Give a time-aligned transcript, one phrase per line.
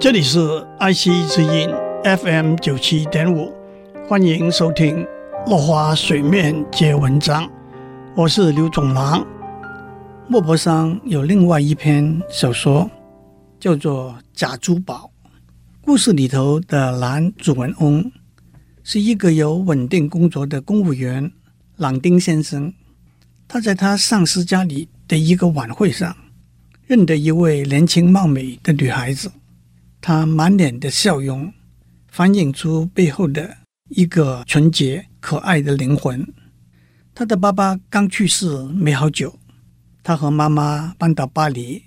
[0.00, 1.68] 这里是爱惜之音
[2.04, 3.52] FM 九七点五，
[4.06, 5.04] 欢迎收听
[5.50, 7.42] 《落花水面皆文章》，
[8.14, 9.26] 我是刘总郎。
[10.28, 12.88] 莫泊桑有另外一篇小说，
[13.58, 15.10] 叫做《假珠宝》。
[15.84, 18.12] 故事里头的男主人翁
[18.84, 21.28] 是一个有稳定工作的公务员
[21.74, 22.72] 朗丁先生。
[23.48, 26.16] 他在他上司家里的一个晚会上，
[26.86, 29.28] 认得一位年轻貌美的女孩子。
[30.00, 31.52] 他满脸的笑容，
[32.08, 33.56] 反映出背后的
[33.88, 36.26] 一个纯洁可爱的灵魂。
[37.14, 39.38] 他的爸爸刚去世没好久，
[40.02, 41.82] 他和妈妈搬到巴黎。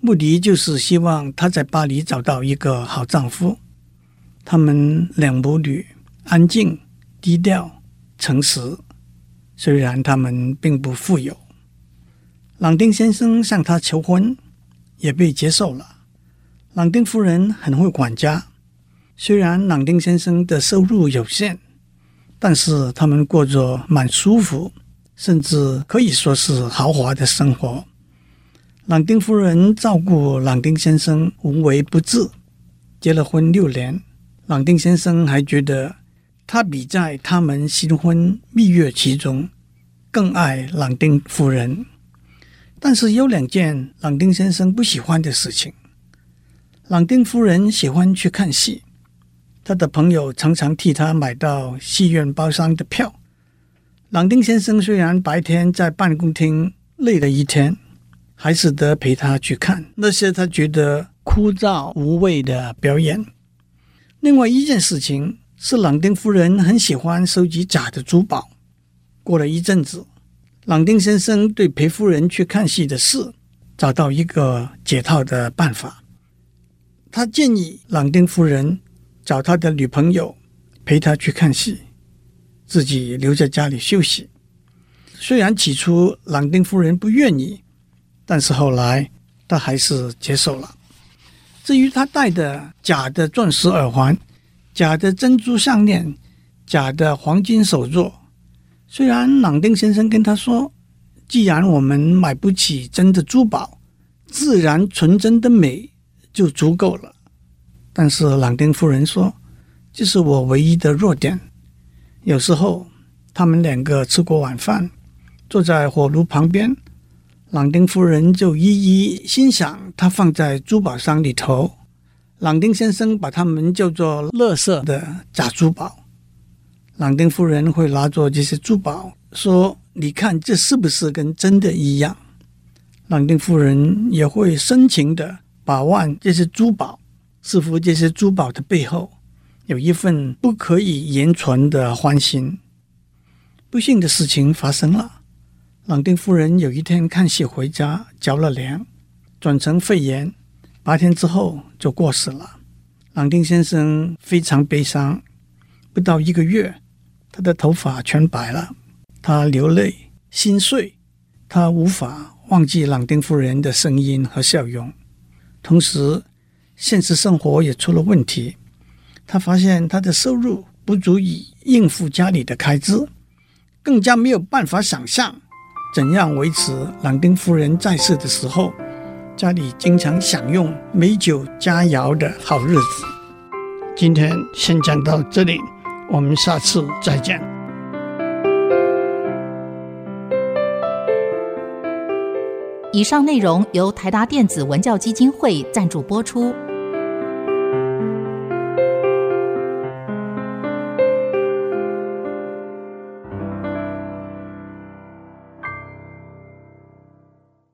[0.00, 3.58] 目的就是希望她在巴黎找到一个好丈夫。
[4.44, 5.84] 他们两母女
[6.24, 6.78] 安静、
[7.20, 7.82] 低调、
[8.18, 8.76] 诚实。
[9.56, 11.36] 虽然他们并不富有，
[12.58, 14.36] 朗丁先生向她求婚，
[14.98, 15.95] 也被接受了。
[16.76, 18.48] 朗丁夫人很会管家。
[19.16, 21.56] 虽然朗丁先生的收入有限，
[22.38, 24.70] 但是他们过着蛮舒服，
[25.14, 27.82] 甚至可以说是豪华的生活。
[28.84, 32.28] 朗丁夫人照顾朗丁先生无微不至，
[33.00, 34.02] 结了婚六年，
[34.44, 35.96] 朗丁先生还觉得
[36.46, 39.48] 他比在他们新婚蜜月期中
[40.10, 41.86] 更爱朗丁夫人。
[42.78, 45.72] 但是有两件朗丁先生不喜欢的事情：
[46.88, 48.82] 朗丁夫人喜欢去看戏，
[49.64, 53.12] 他的朋友常常替他买到戏院包厢的票。
[54.10, 57.76] 朗丁先生虽然白天在办公厅累了一天。
[58.38, 63.24] 还是得陪他去看那些他觉得枯燥无味的表演。
[64.20, 68.50] 另外一件事情是，朗丁夫人很喜欢收集假的珠宝。
[69.22, 70.04] 过了一阵子，
[70.66, 73.32] 朗丁先生对陪夫人去看戏的事
[73.74, 76.04] 找到一个解套的办法。
[77.16, 78.78] 他建议朗丁夫人
[79.24, 80.36] 找他的女朋友
[80.84, 81.78] 陪他去看戏，
[82.66, 84.28] 自己留在家里休息。
[85.14, 87.58] 虽然起初朗丁夫人不愿意。
[88.26, 89.10] 但是后来，
[89.48, 90.76] 他还是接受了。
[91.64, 94.14] 至于他戴的假的钻石耳环、
[94.74, 96.14] 假的珍珠项链、
[96.66, 98.12] 假的黄金手镯，
[98.88, 100.70] 虽然朗丁先生跟他说
[101.26, 103.78] ：“既然我们买不起真的珠宝，
[104.26, 105.88] 自然纯真的美
[106.36, 107.12] 就足够了。”
[107.96, 109.32] 但是朗丁夫人说
[109.90, 111.40] ：“这是我唯一的弱点。”
[112.24, 112.86] 有时候，
[113.32, 114.90] 他们两个吃过晚饭，
[115.48, 116.76] 坐在火炉旁边。
[117.50, 121.70] 朗丁夫人就一一欣赏他放在珠宝箱里头。
[122.40, 126.04] 朗丁先生把他们叫做“乐色”的假珠宝。
[126.96, 132.14] 朗丁夫人会拿着这些珠宝说：“你看，这是不是跟真的一样？”
[133.08, 137.00] 朗丁夫人也会深情地把玩这些珠宝，
[137.42, 139.10] 似乎这些珠宝的背后
[139.66, 142.60] 有一份不可以言传的欢心。
[143.68, 145.22] 不幸的事情发生了。
[145.86, 148.86] 朗丁夫人有一天看戏回家，着了凉，
[149.40, 150.32] 转成肺炎，
[150.84, 152.58] 八天之后就过世了。
[153.14, 155.20] 朗丁先生非常悲伤，
[155.92, 156.72] 不到一个月，
[157.32, 158.70] 他的头发全白了。
[159.20, 160.94] 他流泪心碎，
[161.48, 164.92] 他无法忘记朗丁夫人的声音和笑容。
[165.66, 166.22] 同时，
[166.76, 168.56] 现实生活也出了问题，
[169.26, 173.04] 他发现他的收入不足以应付家里的开支，
[173.82, 175.34] 更加没有办法想象。
[175.92, 176.72] 怎样维持
[177.02, 178.72] 朗丁夫人在世的时候，
[179.36, 183.04] 家里经常享用美酒佳肴的好日子？
[183.96, 185.58] 今天先讲到这里，
[186.12, 187.55] 我们下次再见。
[192.96, 196.50] 以上内容由台达电子文教基金会赞助播出。